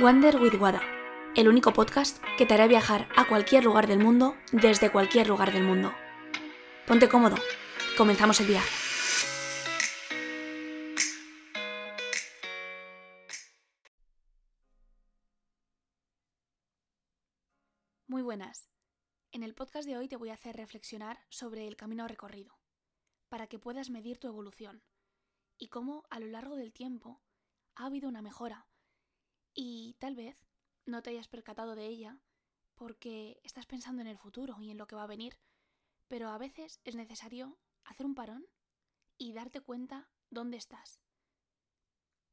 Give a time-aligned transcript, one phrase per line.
[0.00, 0.80] Wander with Wada,
[1.36, 5.52] el único podcast que te hará viajar a cualquier lugar del mundo desde cualquier lugar
[5.52, 5.92] del mundo.
[6.86, 7.36] Ponte cómodo,
[7.98, 8.70] comenzamos el viaje.
[18.06, 18.70] Muy buenas.
[19.32, 22.58] En el podcast de hoy te voy a hacer reflexionar sobre el camino recorrido,
[23.28, 24.82] para que puedas medir tu evolución
[25.58, 27.20] y cómo a lo largo del tiempo
[27.74, 28.69] ha habido una mejora
[29.62, 30.42] y tal vez
[30.86, 32.18] no te hayas percatado de ella
[32.76, 35.38] porque estás pensando en el futuro y en lo que va a venir,
[36.08, 38.46] pero a veces es necesario hacer un parón
[39.18, 41.02] y darte cuenta dónde estás.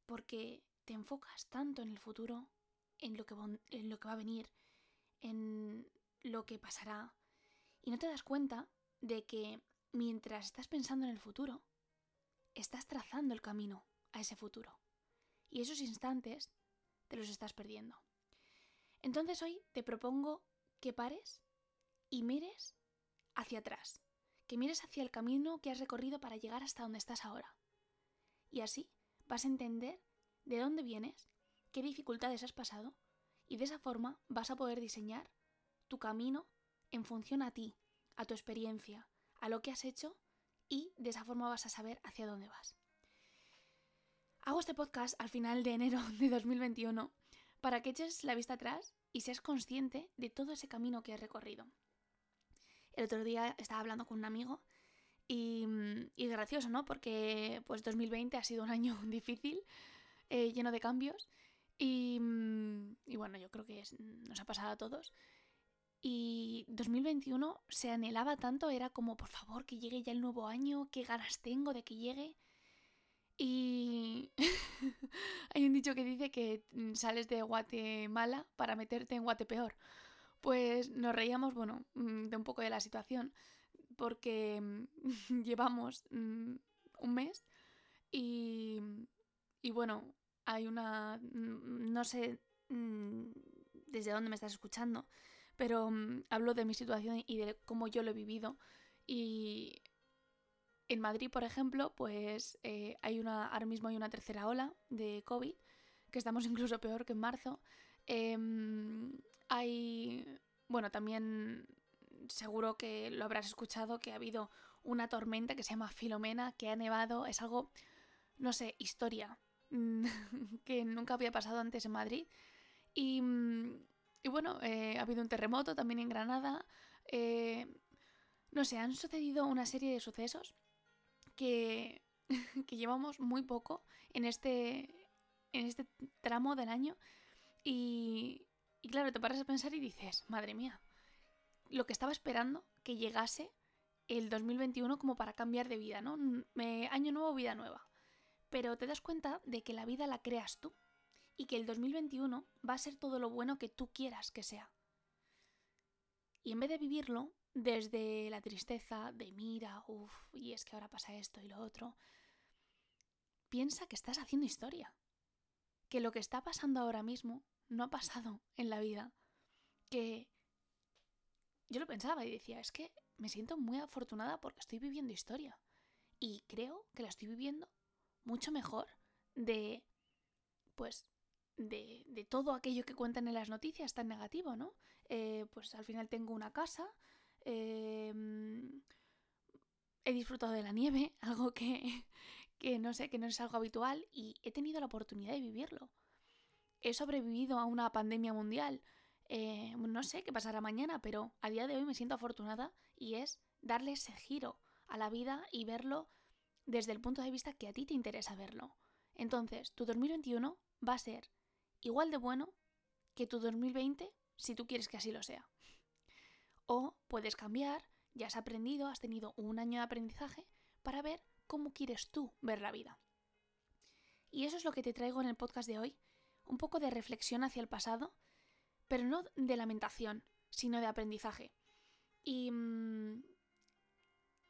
[0.05, 2.47] Porque te enfocas tanto en el futuro,
[2.97, 3.35] en lo que,
[3.71, 4.49] en lo que va a venir,
[5.19, 5.85] en
[6.21, 7.13] lo que pasará,
[7.81, 8.69] y no te das cuenta
[9.01, 11.61] de que mientras estás pensando en el futuro,
[12.55, 14.79] estás trazando el camino a ese futuro.
[15.49, 16.49] Y esos instantes
[17.07, 17.97] te los estás perdiendo.
[19.01, 20.43] Entonces hoy te propongo
[20.79, 21.41] que pares
[22.09, 22.75] y mires
[23.35, 24.01] hacia atrás,
[24.47, 27.55] que mires hacia el camino que has recorrido para llegar hasta donde estás ahora.
[28.49, 28.89] Y así
[29.25, 30.01] vas a entender
[30.45, 31.29] de dónde vienes,
[31.71, 32.95] qué dificultades has pasado,
[33.47, 35.29] y de esa forma vas a poder diseñar
[35.87, 36.47] tu camino
[36.91, 37.77] en función a ti,
[38.15, 39.07] a tu experiencia,
[39.39, 40.17] a lo que has hecho,
[40.69, 42.77] y de esa forma vas a saber hacia dónde vas.
[44.47, 47.11] Hago este podcast al final de enero de 2021
[47.59, 51.19] para que eches la vista atrás y seas consciente de todo ese camino que has
[51.19, 51.65] recorrido.
[52.93, 54.61] El otro día estaba hablando con un amigo
[55.27, 55.67] y,
[56.15, 56.85] y gracioso, ¿no?
[56.85, 59.59] Porque pues 2020 ha sido un año difícil,
[60.29, 61.27] eh, lleno de cambios
[61.77, 62.21] y,
[63.05, 63.83] y, bueno, yo creo que
[64.29, 65.11] nos ha pasado a todos.
[66.01, 70.87] Y 2021 se anhelaba tanto, era como, por favor, que llegue ya el nuevo año,
[70.89, 72.33] qué ganas tengo de que llegue.
[73.37, 74.31] Y
[75.53, 79.75] hay un dicho que dice que mm, sales de Guatemala para meterte en Guatepeor.
[80.41, 83.33] Pues nos reíamos, bueno, mm, de un poco de la situación,
[83.95, 84.85] porque mm,
[85.43, 86.59] llevamos un
[87.13, 87.45] mes
[88.11, 88.81] y,
[89.61, 90.03] y bueno,
[90.45, 92.39] hay una, no sé
[93.87, 95.05] desde dónde me estás escuchando,
[95.57, 95.91] pero
[96.29, 98.57] hablo de mi situación y de cómo yo lo he vivido.
[99.05, 99.81] Y
[100.89, 105.23] en Madrid, por ejemplo, pues eh, hay una, ahora mismo hay una tercera ola de
[105.25, 105.53] COVID,
[106.11, 107.59] que estamos incluso peor que en marzo.
[108.05, 110.25] Em, hay,
[110.67, 111.67] bueno, también
[112.29, 114.49] seguro que lo habrás escuchado, que ha habido
[114.83, 117.71] una tormenta que se llama Filomena, que ha nevado, es algo,
[118.37, 119.37] no sé, historia,
[120.65, 122.27] que nunca había pasado antes en Madrid.
[122.93, 123.21] Y,
[124.23, 126.65] y bueno, eh, ha habido un terremoto también en Granada.
[127.11, 127.67] Eh,
[128.51, 130.55] no sé, han sucedido una serie de sucesos
[132.67, 133.83] que, llevamos muy poco
[134.13, 135.09] en este,
[135.53, 135.85] en este
[136.21, 136.97] tramo del año
[137.63, 138.45] y,
[138.81, 140.81] y claro, te paras a pensar y dices, madre mía,
[141.69, 143.51] lo que estaba esperando que llegase
[144.07, 146.17] el 2021 como para cambiar de vida, ¿no?
[146.91, 147.87] año nuevo, vida nueva.
[148.49, 150.73] Pero te das cuenta de que la vida la creas tú
[151.35, 154.71] y que el 2021 va a ser todo lo bueno que tú quieras que sea.
[156.43, 160.89] Y en vez de vivirlo desde la tristeza de mira, uff, y es que ahora
[160.89, 161.97] pasa esto y lo otro,
[163.49, 164.93] piensa que estás haciendo historia.
[165.89, 169.11] Que lo que está pasando ahora mismo no ha pasado en la vida.
[169.89, 170.29] Que
[171.67, 175.59] yo lo pensaba y decía, es que me siento muy afortunada porque estoy viviendo historia.
[176.19, 177.67] Y creo que la estoy viviendo
[178.23, 178.87] mucho mejor
[179.33, 179.83] de,
[180.75, 181.07] pues,
[181.55, 184.75] de, de todo aquello que cuentan en las noticias tan negativo, ¿no?
[185.09, 186.85] Eh, pues al final tengo una casa,
[187.41, 188.81] Em,
[190.03, 192.03] he disfrutado de la nieve, algo que,
[192.79, 195.89] no sé, que no es algo habitual y he tenido la oportunidad de vivirlo.
[196.81, 198.81] He sobrevivido a una pandemia mundial.
[199.29, 203.15] Eh, no sé qué pasará mañana, pero a día de hoy me siento afortunada y
[203.15, 206.09] es darle ese giro a la vida y verlo
[206.65, 208.77] desde el punto de vista que a ti te interesa verlo.
[209.15, 211.31] Entonces, tu 2021 va a ser
[211.81, 212.53] igual de bueno
[213.15, 215.49] que tu 2020 si tú quieres que así lo sea.
[216.67, 217.81] O puedes cambiar,
[218.13, 220.45] ya has aprendido, has tenido un año de aprendizaje
[220.83, 222.99] para ver cómo quieres tú ver la vida.
[224.29, 225.97] Y eso es lo que te traigo en el podcast de hoy,
[226.43, 228.13] un poco de reflexión hacia el pasado,
[228.89, 231.53] pero no de lamentación, sino de aprendizaje.
[232.23, 233.23] Y, mm,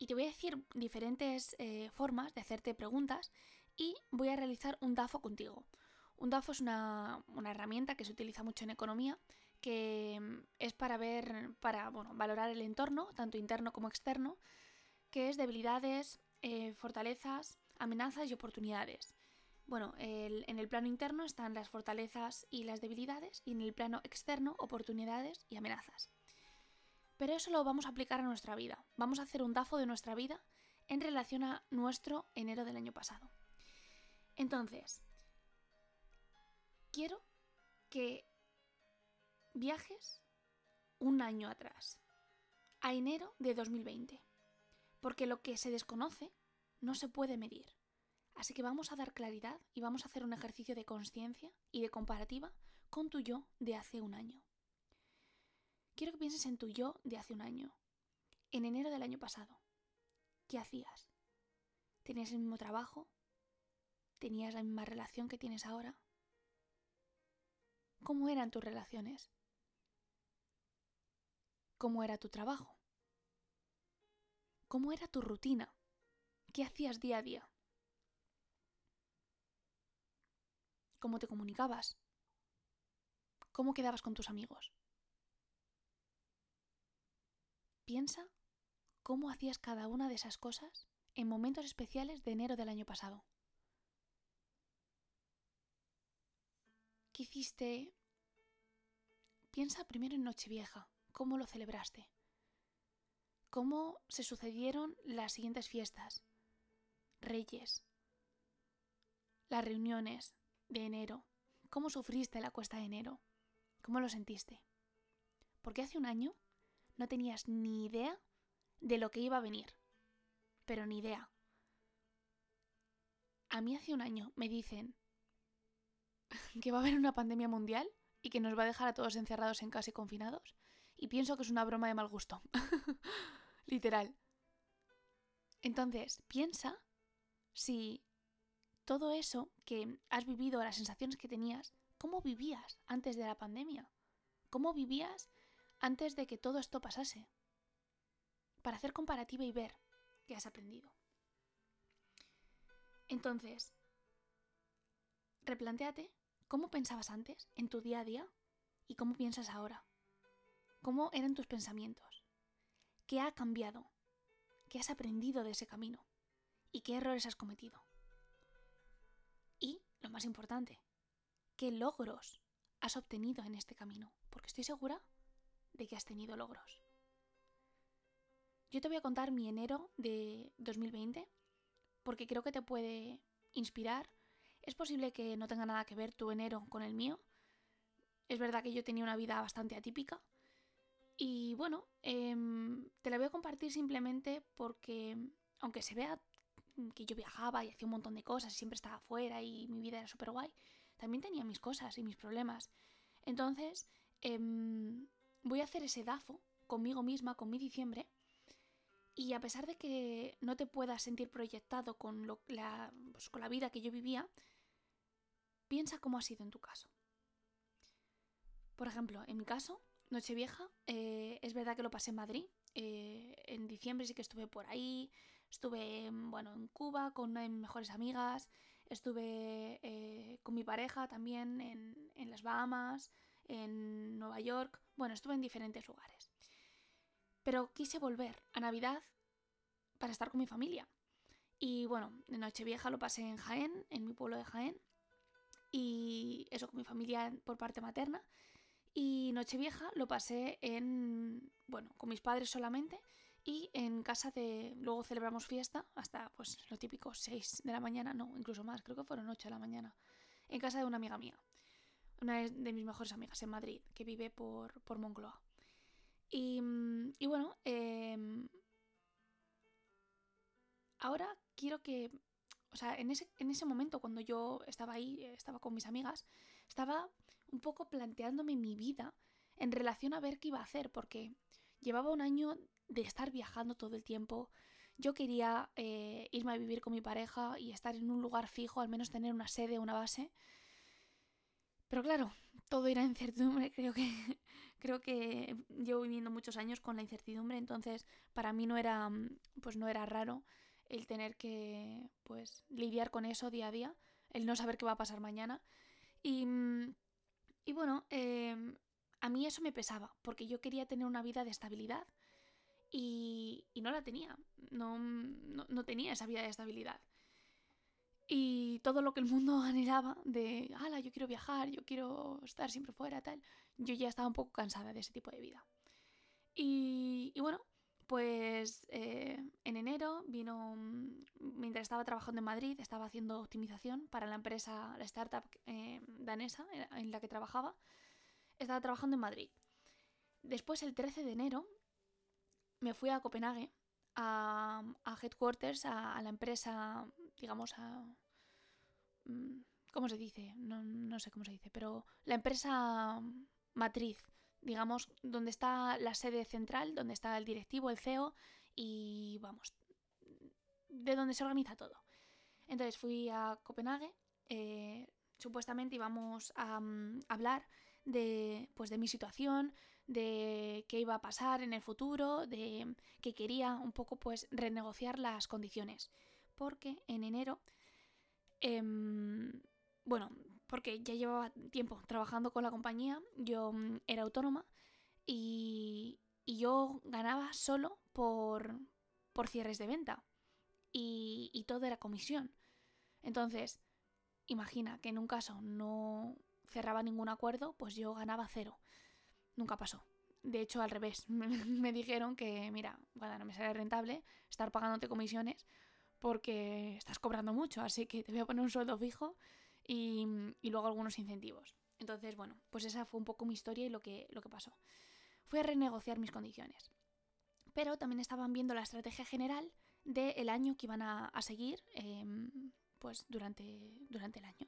[0.07, 3.31] te voy a decir diferentes eh, formas de hacerte preguntas
[3.75, 5.65] y voy a realizar un DAFO contigo.
[6.15, 9.19] Un DAFO es una herramienta que se utiliza mucho en economía
[9.61, 14.37] que mm, es para ver, para valorar el entorno, tanto interno como externo,
[15.09, 19.15] que es debilidades, eh, fortalezas, amenazas y oportunidades.
[19.65, 23.99] Bueno, en el plano interno están las fortalezas y las debilidades y en el plano
[24.05, 26.09] externo oportunidades y amenazas.
[27.17, 28.85] Pero eso lo vamos a aplicar a nuestra vida.
[28.95, 30.41] Vamos a hacer un DAFO de nuestra vida
[30.87, 33.29] en relación a nuestro enero del año pasado.
[34.35, 35.01] Entonces,
[36.91, 37.21] quiero
[37.89, 38.26] que
[39.57, 40.21] viajes
[40.99, 41.99] un año atrás,
[42.79, 44.23] a enero de 2020,
[44.99, 46.31] porque lo que se desconoce
[46.79, 47.65] no se puede medir.
[48.35, 51.81] Así que vamos a dar claridad y vamos a hacer un ejercicio de conciencia y
[51.81, 52.53] de comparativa
[52.89, 54.43] con tu yo de hace un año.
[55.95, 57.75] Quiero que pienses en tu yo de hace un año,
[58.51, 59.59] en enero del año pasado.
[60.47, 61.09] ¿Qué hacías?
[62.03, 63.09] ¿Tenías el mismo trabajo?
[64.19, 65.97] ¿Tenías la misma relación que tienes ahora?
[68.03, 69.31] ¿Cómo eran tus relaciones?
[71.77, 72.75] ¿Cómo era tu trabajo?
[74.67, 75.75] ¿Cómo era tu rutina?
[76.51, 77.49] ¿Qué hacías día a día?
[80.99, 81.95] ¿Cómo te comunicabas?
[83.51, 84.73] ¿Cómo quedabas con tus amigos?
[87.85, 88.27] Piensa
[89.03, 93.23] cómo hacías cada una de esas cosas en momentos especiales de enero del año pasado.
[97.13, 97.93] ¿Qué hiciste?
[99.51, 102.07] Piensa primero en Nochevieja, cómo lo celebraste,
[103.49, 106.21] cómo se sucedieron las siguientes fiestas,
[107.21, 107.83] Reyes,
[109.49, 110.35] las reuniones
[110.69, 111.25] de enero,
[111.71, 113.19] cómo sufriste la cuesta de enero,
[113.81, 114.61] cómo lo sentiste.
[115.63, 116.35] Porque hace un año
[116.97, 118.21] no tenías ni idea
[118.79, 119.75] de lo que iba a venir,
[120.65, 121.31] pero ni idea.
[123.49, 124.93] A mí hace un año me dicen
[126.61, 127.89] que va a haber una pandemia mundial
[128.21, 130.55] y que nos va a dejar a todos encerrados en casa y confinados,
[130.97, 132.41] y pienso que es una broma de mal gusto.
[133.65, 134.15] Literal.
[135.61, 136.81] Entonces, piensa
[137.53, 138.03] si
[138.85, 143.89] todo eso que has vivido, las sensaciones que tenías, ¿cómo vivías antes de la pandemia?
[144.49, 145.29] ¿Cómo vivías
[145.79, 147.27] antes de que todo esto pasase?
[148.61, 149.75] Para hacer comparativa y ver
[150.25, 150.91] qué has aprendido.
[153.07, 153.73] Entonces,
[155.43, 156.11] replantéate
[156.47, 158.27] cómo pensabas antes en tu día a día
[158.87, 159.86] y cómo piensas ahora.
[160.81, 162.23] ¿Cómo eran tus pensamientos?
[163.05, 163.89] ¿Qué ha cambiado?
[164.69, 166.05] ¿Qué has aprendido de ese camino?
[166.71, 167.83] ¿Y qué errores has cometido?
[169.59, 170.81] Y, lo más importante,
[171.55, 172.41] ¿qué logros
[172.79, 174.13] has obtenido en este camino?
[174.29, 175.01] Porque estoy segura
[175.73, 176.81] de que has tenido logros.
[178.71, 181.27] Yo te voy a contar mi enero de 2020
[182.03, 183.21] porque creo que te puede
[183.53, 184.09] inspirar.
[184.61, 187.19] Es posible que no tenga nada que ver tu enero con el mío.
[188.27, 190.21] Es verdad que yo tenía una vida bastante atípica.
[191.17, 195.17] Y bueno, em, te la voy a compartir simplemente porque,
[195.59, 196.21] aunque se vea
[196.93, 199.81] que yo viajaba y hacía un montón de cosas y siempre estaba afuera y mi
[199.81, 200.53] vida era súper guay,
[200.95, 202.69] también tenía mis cosas y mis problemas.
[203.25, 203.87] Entonces,
[204.21, 205.07] em,
[205.41, 208.07] voy a hacer ese DAFO conmigo misma, con mi diciembre,
[209.15, 213.49] y a pesar de que no te puedas sentir proyectado con, la, pues, con la
[213.49, 214.29] vida que yo vivía,
[215.67, 216.87] piensa cómo ha sido en tu caso.
[218.75, 222.45] Por ejemplo, en mi caso, Nochevieja, eh, es verdad que lo pasé en Madrid.
[222.75, 225.11] Eh, en diciembre sí que estuve por ahí,
[225.49, 228.49] Estuve, bueno, en Cuba con una de mis mejores amigas,
[228.89, 233.11] estuve eh, con mi pareja también en, en las Bahamas,
[233.45, 236.31] en Nueva York, bueno, estuve en diferentes lugares.
[237.43, 239.01] Pero quise volver a Navidad
[239.97, 240.87] para estar con mi familia.
[241.59, 244.77] Y bueno, en Nochevieja lo pasé en Jaén, en mi pueblo de Jaén.
[245.71, 248.21] Y eso con mi familia por parte materna.
[248.99, 252.99] Y Nochevieja lo pasé en, bueno, con mis padres solamente
[253.43, 254.73] y en casa de.
[254.77, 258.95] Luego celebramos fiesta hasta, pues, lo típico, 6 de la mañana, no, incluso más, creo
[258.95, 259.93] que fueron 8 de la mañana.
[260.47, 261.39] En casa de una amiga mía,
[262.21, 265.39] una de mis mejores amigas en Madrid, que vive por, por Moncloa.
[266.31, 266.59] Y,
[267.19, 268.49] y bueno, em,
[270.97, 272.09] ahora quiero que.
[272.71, 276.25] O sea, en ese, en ese momento, cuando yo estaba ahí, estaba con mis amigas,
[276.67, 277.07] estaba
[277.51, 279.13] un poco planteándome mi vida
[279.57, 281.35] en relación a ver qué iba a hacer, porque
[281.79, 284.49] llevaba un año de estar viajando todo el tiempo.
[284.97, 288.81] Yo quería eh, irme a vivir con mi pareja y estar en un lugar fijo,
[288.81, 290.31] al menos tener una sede, una base.
[291.87, 292.31] Pero claro,
[292.69, 293.71] todo era incertidumbre.
[293.75, 294.11] Creo que,
[294.79, 299.09] creo que llevo viviendo muchos años con la incertidumbre, entonces para mí no era,
[299.61, 300.43] pues no era raro
[300.85, 303.95] el tener que pues lidiar con eso día a día,
[304.29, 305.61] el no saber qué va a pasar mañana.
[306.23, 306.45] Y,
[307.67, 308.77] y bueno, em,
[309.19, 312.07] a mí eso me pesaba, porque yo quería tener una vida de estabilidad
[312.89, 314.39] y, no la tenía,
[314.71, 317.01] no, no, tenía esa vida de estabilidad.
[318.25, 322.71] Y todo lo que el mundo anhelaba de, ala, yo quiero viajar, yo quiero estar
[322.71, 323.41] siempre fuera, tal,
[323.77, 325.67] yo ya estaba un poco cansada de ese tipo de vida.
[326.55, 327.59] Y, bueno,
[328.07, 330.73] pues eh, en enero vino,
[331.57, 336.65] mientras estaba trabajando en Madrid, estaba haciendo optimización para la empresa, la startup eh, danesa
[336.91, 337.75] en la que trabajaba,
[338.59, 339.49] estaba trabajando en Madrid.
[340.43, 341.67] Después, el 13 de enero,
[342.79, 343.71] me fui a Copenhague,
[344.15, 344.83] a,
[345.21, 347.07] headquarters, a, la empresa,
[347.39, 348.05] digamos, a...
[349.25, 349.61] Mm,
[349.91, 350.53] ¿Cómo se dice?
[350.57, 353.19] No, no sé cómo se dice, pero la empresa
[353.73, 354.23] matriz,
[354.61, 358.35] digamos, donde está la sede central, donde está el directivo, el CEO
[358.75, 359.73] y, vamos,
[361.03, 362.03] de donde se organiza todo.
[362.67, 364.13] Entonces fui a Copenhague,
[364.49, 367.67] eh, supuestamente íbamos a mm, hablar
[368.05, 369.73] de, pues, de mi situación,
[370.07, 375.19] de qué iba a pasar en el futuro, de que quería un poco pues renegociar
[375.19, 376.11] las condiciones.
[376.55, 377.59] Porque en enero,
[378.61, 379.61] em,
[380.05, 380.31] bueno,
[380.67, 384.65] porque ya llevaba tiempo trabajando con la compañía, yo mm, era autónoma
[385.25, 388.79] y, yo ganaba solo por,
[389.33, 390.23] por cierres de venta
[390.97, 392.51] y, y todo era comisión.
[393.21, 393.79] Entonces,
[394.47, 398.79] imagina que en un caso no cerraba ningún acuerdo, pues yo ganaba cero
[399.57, 400.05] nunca pasó.
[400.43, 405.09] De hecho, al revés, me, dijeron que, mira, bueno, no me sale rentable estar pagándote
[405.09, 405.67] comisiones
[406.19, 409.35] porque estás cobrando mucho, así que te voy a poner un sueldo fijo
[409.85, 410.25] y,
[410.63, 411.75] luego algunos incentivos.
[411.99, 414.77] Entonces, bueno, pues esa fue un poco mi historia y lo que, lo que pasó.
[415.45, 416.91] Fue a renegociar mis condiciones.
[417.73, 419.71] Pero también estaban viendo la estrategia general
[420.07, 422.49] del año que iban a, seguir em,
[422.97, 423.63] pues durante,
[424.09, 424.67] durante el año.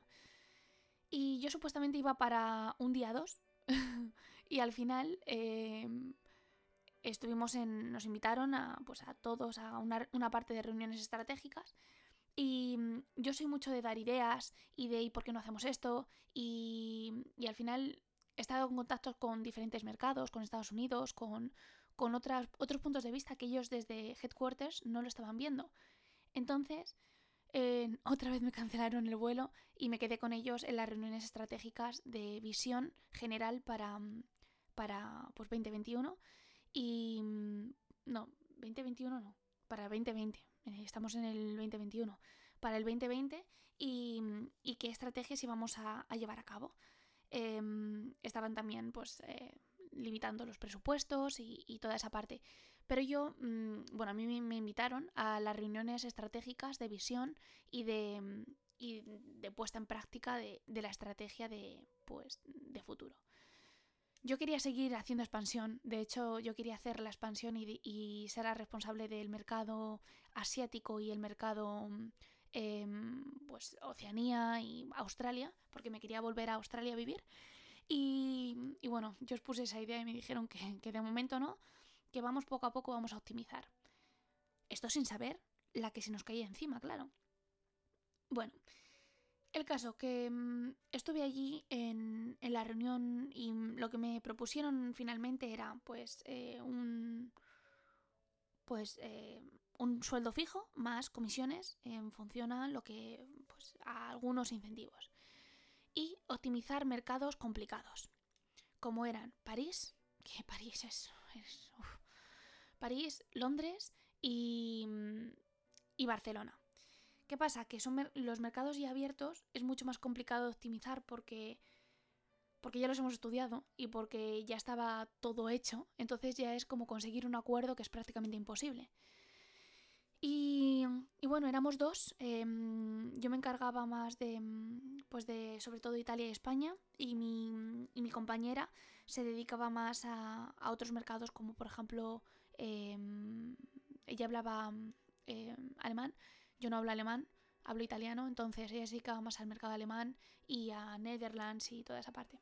[1.10, 3.42] Y yo supuestamente iba para un día dos
[4.50, 6.14] Y al final em,
[7.04, 7.92] estuvimos en.
[7.92, 11.76] nos invitaron a, pues a todos a una, parte de reuniones estratégicas.
[12.36, 15.66] Y mm, yo soy mucho de dar ideas y de ¿y por qué no hacemos
[15.66, 16.08] esto?
[16.34, 17.14] Y,
[17.48, 18.02] al final
[18.38, 21.54] he estado en contacto con diferentes mercados, con Estados Unidos, con,
[22.00, 25.70] con otras, otros puntos de vista que ellos desde headquarters no lo estaban viendo.
[26.34, 26.96] Entonces,
[28.06, 32.02] otra vez me cancelaron el vuelo y me quedé con ellos en las reuniones estratégicas
[32.06, 34.24] de visión general para, mm,
[34.76, 36.18] para pues 2021
[36.72, 37.74] y mm,
[38.06, 38.30] no,
[38.60, 39.36] 2021 no,
[39.68, 42.18] para 2020, eh, estamos en el 2021,
[42.62, 43.46] para el 2020
[43.78, 46.76] y, mm, y qué estrategias íbamos a, llevar a cabo.
[47.30, 49.54] Em, estaban también pues eh,
[49.92, 52.42] limitando los presupuestos y, toda esa parte.
[52.88, 57.38] Pero yo, mm, bueno, a mí me invitaron a las reuniones estratégicas de visión
[57.70, 58.46] y de,
[58.78, 63.16] y de puesta en práctica de, de, la estrategia de, pues, de futuro.
[64.22, 68.54] Yo quería seguir haciendo expansión, de hecho yo quería hacer la expansión y, ser la
[68.54, 70.02] responsable del mercado
[70.34, 71.90] asiático y el mercado
[72.52, 77.24] em, pues Oceanía y Australia, porque me quería volver a Australia a vivir.
[77.92, 78.56] Y,
[78.88, 81.58] bueno, yo os puse esa idea y me dijeron que, que de momento no,
[82.12, 83.68] que vamos poco a poco, vamos a optimizar.
[84.70, 85.42] Esto sin saber
[85.74, 87.10] la que se nos caía encima, claro.
[88.30, 88.54] Bueno,
[89.54, 95.52] el caso que mm, estuve allí en, la reunión y lo que me propusieron finalmente
[95.52, 97.32] era pues eh, un
[98.66, 99.42] pues eh,
[99.80, 105.12] un sueldo fijo más comisiones en función a lo que pues a algunos incentivos
[105.94, 108.10] y optimizar mercados complicados
[108.80, 111.10] como eran París que París es,
[112.80, 114.88] París Londres y,
[115.98, 116.60] y Barcelona
[117.30, 117.64] ¿Qué pasa?
[117.66, 121.60] Que son los mercados ya abiertos es mucho más complicado optimizar porque,
[122.60, 125.88] porque ya los hemos estudiado y porque ya estaba todo hecho.
[126.00, 128.90] Entonces ya es como conseguir un acuerdo que es prácticamente imposible.
[130.22, 130.86] Y,
[131.22, 132.16] bueno, éramos dos.
[132.20, 134.42] Em, yo me encargaba más de,
[135.10, 138.70] pues de, sobre todo Italia y España, y mi, y mi compañera
[139.06, 142.22] se dedicaba más a, otros mercados, como por ejemplo,
[142.58, 143.56] em,
[144.08, 144.74] ella hablaba
[145.28, 146.14] em, alemán
[146.60, 147.28] yo no hablo alemán,
[147.64, 152.00] hablo italiano, entonces ella se dedicaba más al mercado alemán y a Netherlands y toda
[152.00, 152.42] esa parte.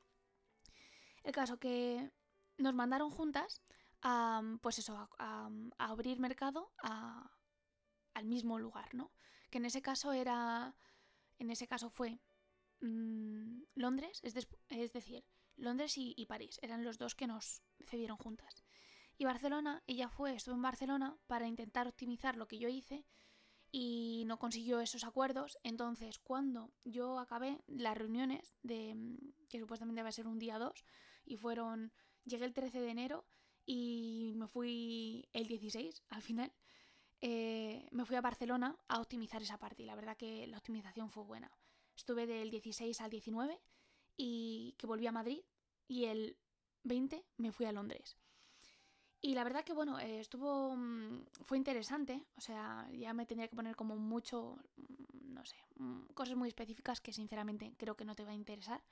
[1.23, 2.11] El caso que
[2.57, 3.61] nos mandaron juntas
[4.01, 6.71] a, pues eso, a, abrir mercado
[8.17, 9.11] al mismo lugar, ¿no?
[9.51, 10.75] Que en ese caso era,
[11.37, 12.19] en ese caso fue
[12.81, 15.23] mm, Londres, es, decir,
[15.55, 18.63] Londres y, París, eran los dos que nos cedieron juntas.
[19.19, 23.05] Y Barcelona, ella fue, estuvo en Barcelona para intentar optimizar lo que yo hice
[23.71, 25.59] y no consiguió esos acuerdos.
[25.63, 28.95] Entonces, cuando yo acabé las reuniones, de
[29.47, 30.85] que supuestamente iba a ser un día 2,
[31.25, 31.93] y fueron,
[32.25, 33.27] llegué el 13 de enero
[33.65, 36.51] y me fui el 16 al final,
[37.21, 41.09] eh, me fui a Barcelona a optimizar esa parte y la verdad que la optimización
[41.09, 41.51] fue buena.
[41.95, 43.59] Estuve del 16 al 19
[44.17, 45.41] y que volví a Madrid
[45.87, 46.37] y el
[46.83, 48.17] 20 me fui a Londres.
[49.21, 50.75] Y la verdad que bueno, eh, estuvo.
[50.75, 52.25] Mm, fue interesante.
[52.35, 54.57] O sea, ya me tendría que poner como mucho.
[54.77, 55.57] Mm, no sé.
[55.77, 58.83] Mm, cosas muy específicas que sinceramente creo que no te va a interesar.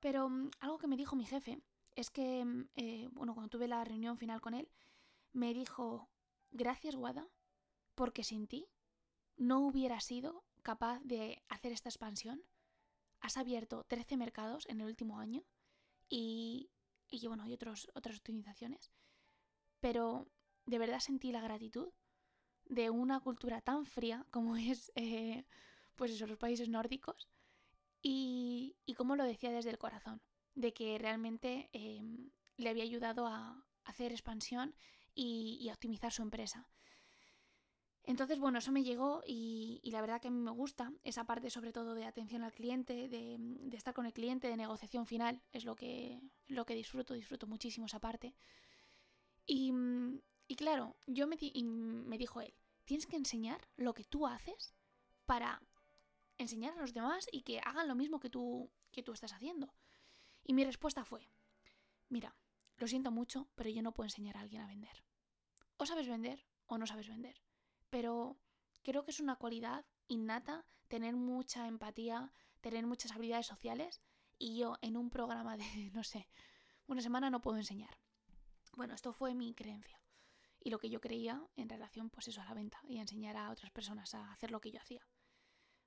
[0.00, 1.60] Pero algo que me dijo mi jefe
[1.96, 2.44] es que,
[2.76, 4.68] eh, bueno, cuando tuve la reunión final con él,
[5.32, 6.08] me dijo:
[6.50, 7.26] Gracias, Guada,
[7.96, 8.68] porque sin ti
[9.36, 12.44] no hubiera sido capaz de hacer esta expansión.
[13.20, 15.44] Has abierto 13 mercados en el último año
[16.08, 16.70] y,
[17.08, 18.92] y bueno, hay otros, otras optimizaciones
[19.80, 20.26] pero
[20.64, 21.92] de verdad sentí la gratitud
[22.64, 25.44] de una cultura tan fría como es, eh,
[25.94, 27.28] pues los países nórdicos,
[28.02, 30.20] y, y como lo decía desde el corazón,
[30.54, 34.74] de que realmente em, le había ayudado a hacer expansión
[35.14, 36.68] y, a optimizar su empresa.
[38.06, 41.50] Entonces, bueno, eso me llegó y, la verdad que a mí me gusta esa parte
[41.50, 43.36] sobre todo de atención al cliente, de,
[43.76, 47.86] estar con el cliente, de negociación final, es lo que, lo que disfruto, disfruto muchísimo
[47.86, 48.36] esa parte.
[49.48, 54.72] Mm, y, claro, yo me, me dijo él, tienes que enseñar lo que tú haces
[55.26, 55.60] para
[56.38, 59.74] enseñar a los demás y que hagan lo mismo que tú, que tú estás haciendo.
[60.44, 61.28] Y mi respuesta fue,
[62.08, 62.36] mira,
[62.76, 65.02] lo siento mucho, pero yo no puedo enseñar a alguien a vender.
[65.76, 67.45] O sabes vender o no sabes vender.
[67.96, 68.36] Pero
[68.82, 74.02] creo que es una cualidad innata tener mucha empatía, tener muchas habilidades sociales
[74.38, 76.28] y yo en un programa de, no sé,
[76.88, 77.98] una semana no puedo enseñar.
[78.74, 79.98] Bueno, esto fue mi creencia
[80.60, 83.38] y lo que yo creía en relación pues eso a la venta y a enseñar
[83.38, 85.08] a otras personas a hacer lo que yo hacía.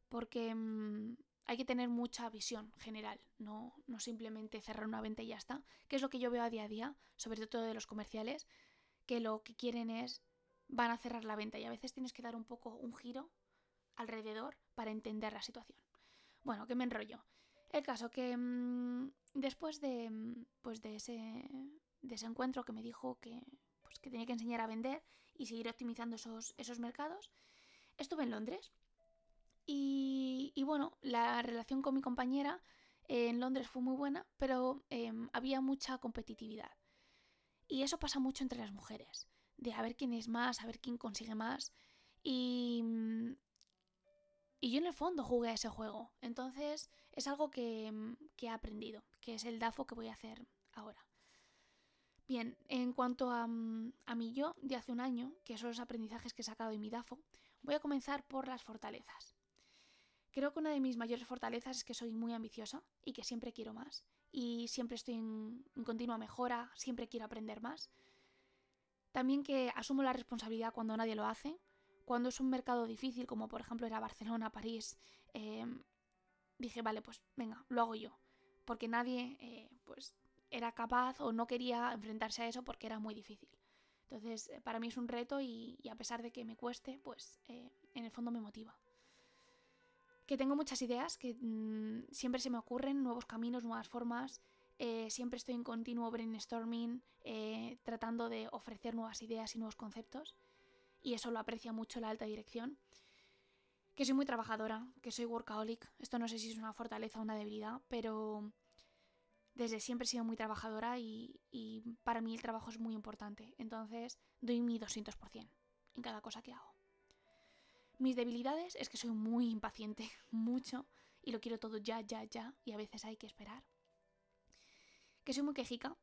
[0.09, 5.27] Porque mm, hay que tener mucha visión general, no, no simplemente cerrar una venta y
[5.27, 7.75] ya está, que es lo que yo veo a día a día, sobre todo de
[7.75, 8.47] los comerciales,
[9.05, 10.23] que lo que quieren es
[10.69, 13.29] van a cerrar la venta y a veces tienes que dar un poco un giro
[13.95, 15.79] alrededor para entender la situación.
[16.43, 17.25] Bueno, que me enrollo.
[17.69, 21.49] El caso que mm, después de, mm, pues de ese
[22.01, 23.41] de ese encuentro que me dijo que,
[23.81, 25.03] pues, que tenía que enseñar a vender
[25.35, 27.31] y seguir optimizando esos, esos mercados,
[27.97, 28.71] estuve en Londres.
[29.65, 32.63] Y, y, bueno, la relación con mi compañera
[33.07, 36.71] en Londres fue muy buena, pero em, había mucha competitividad.
[37.67, 39.27] Y eso pasa mucho entre las mujeres,
[39.59, 41.73] de a ver quién es más, a ver quién consigue más.
[42.23, 42.83] Y,
[44.59, 46.11] y yo en el fondo jugué a ese juego.
[46.21, 47.91] Entonces es algo que,
[48.35, 51.05] que he aprendido, que es el DAFO que voy a hacer ahora.
[52.27, 56.33] Bien, en cuanto a, a mi yo de hace un año, que son los aprendizajes
[56.33, 57.19] que he sacado de mi DAFO,
[57.63, 59.35] voy a comenzar por las fortalezas.
[60.31, 63.51] Creo que una de mis mayores fortalezas es que soy muy ambiciosa y que siempre
[63.51, 64.05] quiero más.
[64.31, 67.89] Y siempre estoy en, continua mejora, siempre quiero aprender más.
[69.11, 71.59] También que asumo la responsabilidad cuando nadie lo hace.
[72.05, 74.97] Cuando es un mercado difícil, como por ejemplo era Barcelona, París,
[75.33, 75.83] em,
[76.57, 78.17] dije, vale, pues venga, lo hago yo.
[78.65, 80.15] Porque nadie eh, pues
[80.51, 83.49] era capaz o no quería enfrentarse a eso porque era muy difícil.
[84.03, 87.39] Entonces, eh, para mí es un reto y, a pesar de que me cueste, pues
[87.47, 88.75] eh, en el fondo me motiva.
[90.25, 94.41] Que tengo muchas ideas, que mm, siempre se me ocurren nuevos caminos, nuevas formas.
[94.79, 97.03] Eh, siempre estoy en continuo brainstorming,
[97.83, 100.35] tratando de ofrecer nuevas ideas y nuevos conceptos.
[101.01, 102.79] Y eso lo aprecia mucho la alta dirección.
[103.93, 105.91] Que soy muy trabajadora, que soy workaholic.
[105.99, 108.51] Esto no sé si es una fortaleza o una debilidad, pero
[109.59, 111.37] desde siempre he sido muy trabajadora y,
[112.03, 113.53] para mí el trabajo es muy importante.
[113.57, 115.49] Entonces doy mi 200%
[115.95, 116.73] en cada cosa que hago.
[117.97, 120.87] Mis debilidades es que soy muy impaciente, mucho,
[121.21, 123.65] y lo quiero todo ya, ya, ya, y a veces hay que esperar.
[125.29, 125.95] Que soy muy quejica,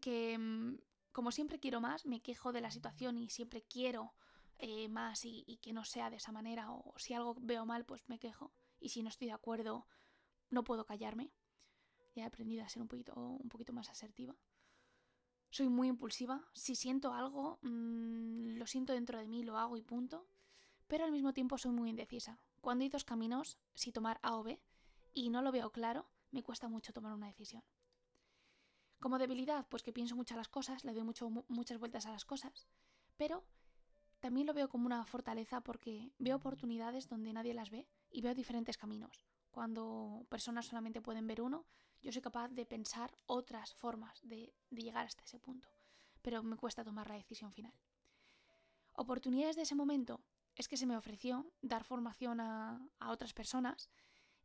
[0.00, 0.76] que mm,
[1.12, 4.12] como siempre quiero más, me quejo de la situación y siempre quiero
[4.58, 8.02] eh, más y, que no sea de esa manera, o si algo veo mal, pues
[8.08, 9.86] me quejo, y si no estoy de acuerdo,
[10.50, 11.30] no puedo callarme
[12.16, 14.34] ya he aprendido a ser un poquito, un poquito más asertiva.
[15.50, 16.44] Soy muy impulsiva.
[16.52, 20.26] Si siento algo, mm, lo siento dentro de mí, lo hago y punto.
[20.88, 22.40] Pero al mismo tiempo soy muy indecisa.
[22.60, 24.60] Cuando hay dos caminos, si tomar A o B,
[25.14, 27.62] y no lo veo claro, me cuesta mucho tomar una decisión.
[29.02, 32.12] Como debilidad, pues que pienso mucho a las cosas, le doy mucho, muchas vueltas a
[32.12, 32.68] las cosas,
[33.16, 33.42] pero
[34.20, 38.32] también lo veo como una fortaleza porque veo oportunidades donde nadie las ve y veo
[38.32, 39.24] diferentes caminos.
[39.50, 41.66] Cuando personas solamente pueden ver uno,
[42.00, 45.68] yo soy capaz de pensar otras formas de, llegar hasta ese punto,
[46.22, 47.74] pero me cuesta tomar la decisión final.
[48.92, 50.20] Oportunidades de ese momento
[50.54, 53.90] es que se me ofreció dar formación a, otras personas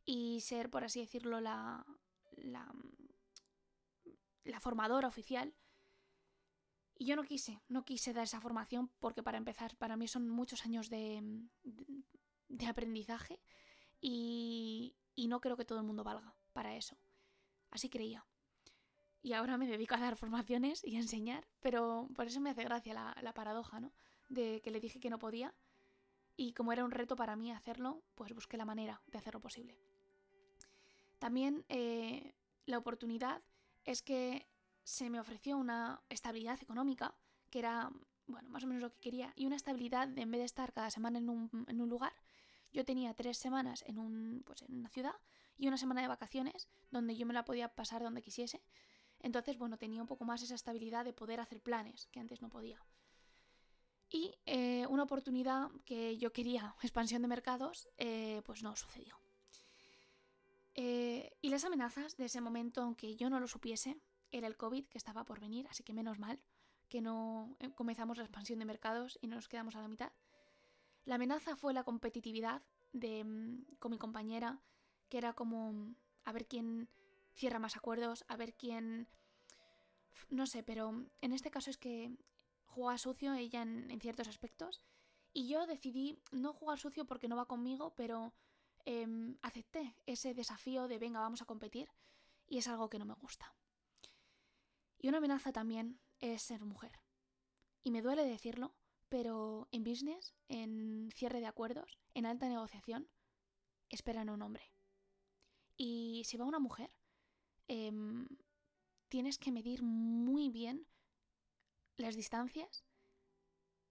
[0.04, 1.86] y ser, por así decirlo, la,
[2.32, 2.68] la,
[4.44, 5.54] la formadora oficial.
[6.96, 10.28] Y yo no quise, no quise dar esa formación porque para empezar, para mí son
[10.28, 11.22] muchos años de,
[12.48, 13.40] de, aprendizaje
[14.00, 16.96] y, y no creo que todo el mundo valga para eso.
[17.70, 18.26] Así creía.
[19.22, 22.64] Y ahora me dedico a dar formaciones y a enseñar, pero por eso me hace
[22.64, 23.92] gracia la, la paradoja, ¿no?
[24.28, 25.54] De que le dije que no podía
[26.40, 29.76] y como era un reto para mí hacerlo, pues busqué la manera de hacerlo posible.
[31.18, 32.32] También eh,
[32.64, 33.42] la oportunidad
[33.88, 34.46] es que
[34.84, 37.14] se me ofreció una estabilidad económica,
[37.48, 37.90] que era,
[38.26, 40.74] bueno, más o menos lo que quería, y una estabilidad de en vez de estar
[40.74, 42.12] cada semana en un, en un lugar,
[42.70, 45.14] yo tenía tres semanas en, un, pues en una ciudad
[45.56, 48.62] y una semana de vacaciones donde yo me la podía pasar donde quisiese.
[49.20, 52.50] Entonces, bueno, tenía un poco más esa estabilidad de poder hacer planes que antes no
[52.50, 52.84] podía.
[54.10, 59.18] Y eh, una oportunidad que yo quería, expansión de mercados, eh, pues no sucedió.
[60.80, 64.86] Eh, y las amenazas de ese momento, aunque yo no lo supiese, era el COVID
[64.86, 66.40] que estaba por venir, así que menos mal
[66.88, 70.12] que no comenzamos la expansión de mercados y no nos quedamos a la mitad.
[71.04, 72.62] La amenaza fue la competitividad
[72.92, 74.60] de, mm, con mi compañera,
[75.08, 76.88] que era como mm, a ver quién
[77.34, 79.08] cierra más acuerdos, a ver quién...
[80.30, 82.16] No sé, pero en este caso es que
[82.66, 84.80] juega sucio ella en, ciertos aspectos.
[85.32, 88.32] Y yo decidí no jugar sucio porque no va conmigo, pero
[88.88, 91.90] em, acepté ese desafío de venga, vamos a competir.
[92.46, 93.54] Y es algo que no me gusta.
[94.98, 96.92] Y una amenaza también es ser mujer.
[97.84, 98.74] Y me duele decirlo,
[99.10, 103.10] pero en business, en cierre de acuerdos, en alta negociación,
[103.90, 104.72] esperan a un hombre.
[105.76, 106.90] Y si va una mujer,
[107.68, 108.26] em,
[109.10, 110.86] tienes que medir muy bien
[111.98, 112.84] las distancias,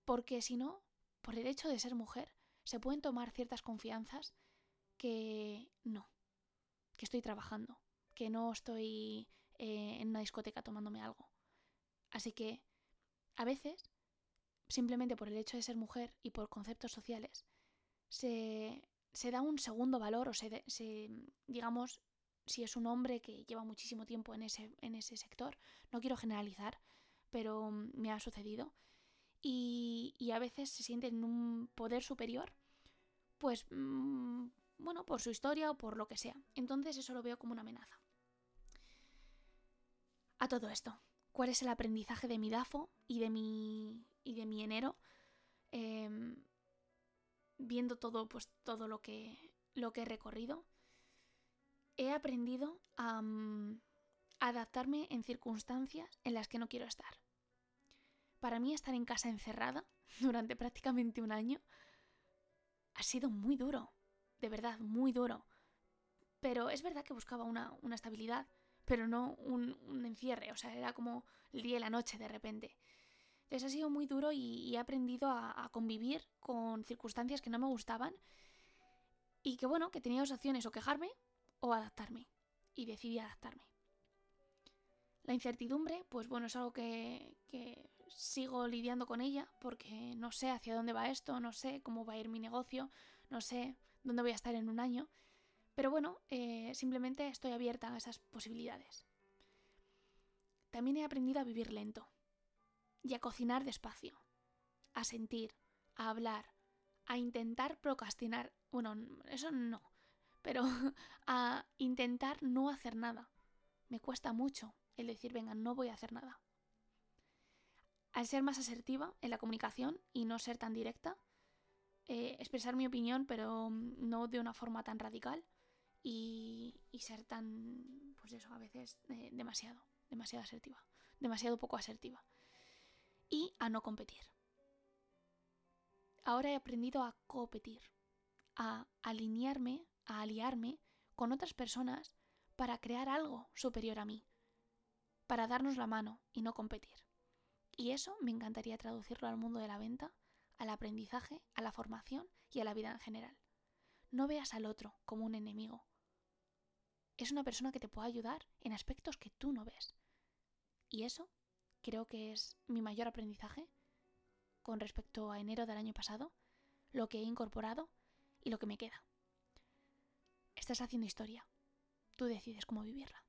[0.06, 0.82] porque si no,
[1.22, 2.34] por el hecho de ser mujer,
[2.64, 4.34] se pueden tomar ciertas confianzas
[4.98, 6.10] que no,
[6.96, 7.80] que estoy trabajando,
[8.14, 11.30] que no estoy eh, en una discoteca tomándome algo.
[12.12, 12.62] Así que,
[13.36, 13.92] a veces,
[14.68, 17.46] simplemente por el hecho de ser mujer y por conceptos sociales,
[18.10, 18.82] se,
[19.14, 21.10] se da un segundo valor o se, se,
[21.48, 22.02] digamos,
[22.48, 25.58] si es un hombre que lleva muchísimo tiempo en ese, en ese sector,
[25.92, 26.80] no quiero generalizar,
[27.30, 28.74] pero me ha sucedido.
[29.42, 32.54] Y, a veces se sienten en un poder superior,
[33.38, 36.36] pues, mm, bueno, por su historia o por lo que sea.
[36.56, 38.00] Entonces eso lo veo como una amenaza.
[40.40, 44.46] A todo esto, ¿cuál es el aprendizaje de mi DAFO y de mi, y de
[44.46, 44.98] mi enero?
[45.72, 46.44] Em,
[47.58, 50.66] viendo todo, pues, todo lo que, lo que he recorrido,
[51.98, 53.82] he aprendido a, mm,
[54.40, 57.20] adaptarme en circunstancias en las que no quiero estar.
[58.40, 59.86] Para mí estar en casa encerrada
[60.20, 61.62] durante prácticamente un año
[62.94, 63.94] ha sido muy duro,
[64.40, 65.46] de verdad, muy duro.
[66.40, 68.48] Pero es verdad que buscaba una, estabilidad,
[68.86, 72.78] pero no un, encierre, o sea, era como el día y la noche de repente.
[73.44, 77.60] Entonces ha sido muy duro y, he aprendido a, a, convivir con circunstancias que no
[77.60, 78.14] me gustaban
[79.44, 81.10] y que bueno, que tenía dos opciones, o quejarme
[81.62, 82.28] o adaptarme.
[82.76, 83.64] Y decidí adaptarme.
[85.24, 87.36] La incertidumbre, pues bueno, es algo que,
[88.08, 92.14] sigo lidiando con ella porque no sé hacia dónde va esto, no sé cómo va
[92.14, 92.90] a ir mi negocio,
[93.30, 95.10] no sé dónde voy a estar en un año.
[95.76, 99.06] Pero bueno, eh, simplemente estoy abierta a esas posibilidades.
[100.72, 102.10] También he aprendido a vivir lento
[103.04, 104.22] y a cocinar despacio,
[104.94, 105.56] a sentir,
[105.96, 106.54] a hablar,
[107.06, 108.54] a intentar procrastinar.
[108.72, 109.82] Bueno, eso no,
[110.42, 110.64] pero
[111.28, 113.30] a intentar no hacer nada.
[113.90, 116.42] Me cuesta mucho el decir, venga, no voy a hacer nada.
[118.12, 121.18] Al ser más asertiva en la comunicación y no ser tan directa,
[122.08, 125.44] eh, expresar mi opinión, pero no de una forma tan radical
[126.04, 130.84] y, ser tan, pues eso, a veces eh, demasiado, demasiado asertiva,
[131.20, 132.24] demasiado poco asertiva.
[133.30, 134.24] Y a no competir.
[136.24, 137.82] Ahora he aprendido a competir,
[138.56, 140.80] a alinearme, a aliarme
[141.16, 142.14] con otras personas
[142.56, 144.26] para crear algo superior a mí,
[145.28, 147.04] para darnos la mano y no competir.
[147.76, 150.12] Y eso me encantaría traducirlo al mundo de la venta,
[150.58, 153.38] al aprendizaje, a la formación y a la vida en general.
[154.12, 155.86] No veas al otro como un enemigo.
[157.18, 159.96] Es una persona que te puede ayudar en aspectos que tú no ves.
[160.90, 161.30] Y eso
[161.82, 163.70] creo que es mi mayor aprendizaje
[164.62, 166.34] con respecto a enero del año pasado,
[166.92, 167.90] lo que he incorporado
[168.42, 169.04] y lo que me queda.
[170.56, 171.48] Estás haciendo historia.
[172.16, 173.27] Tú decides cómo vivirla.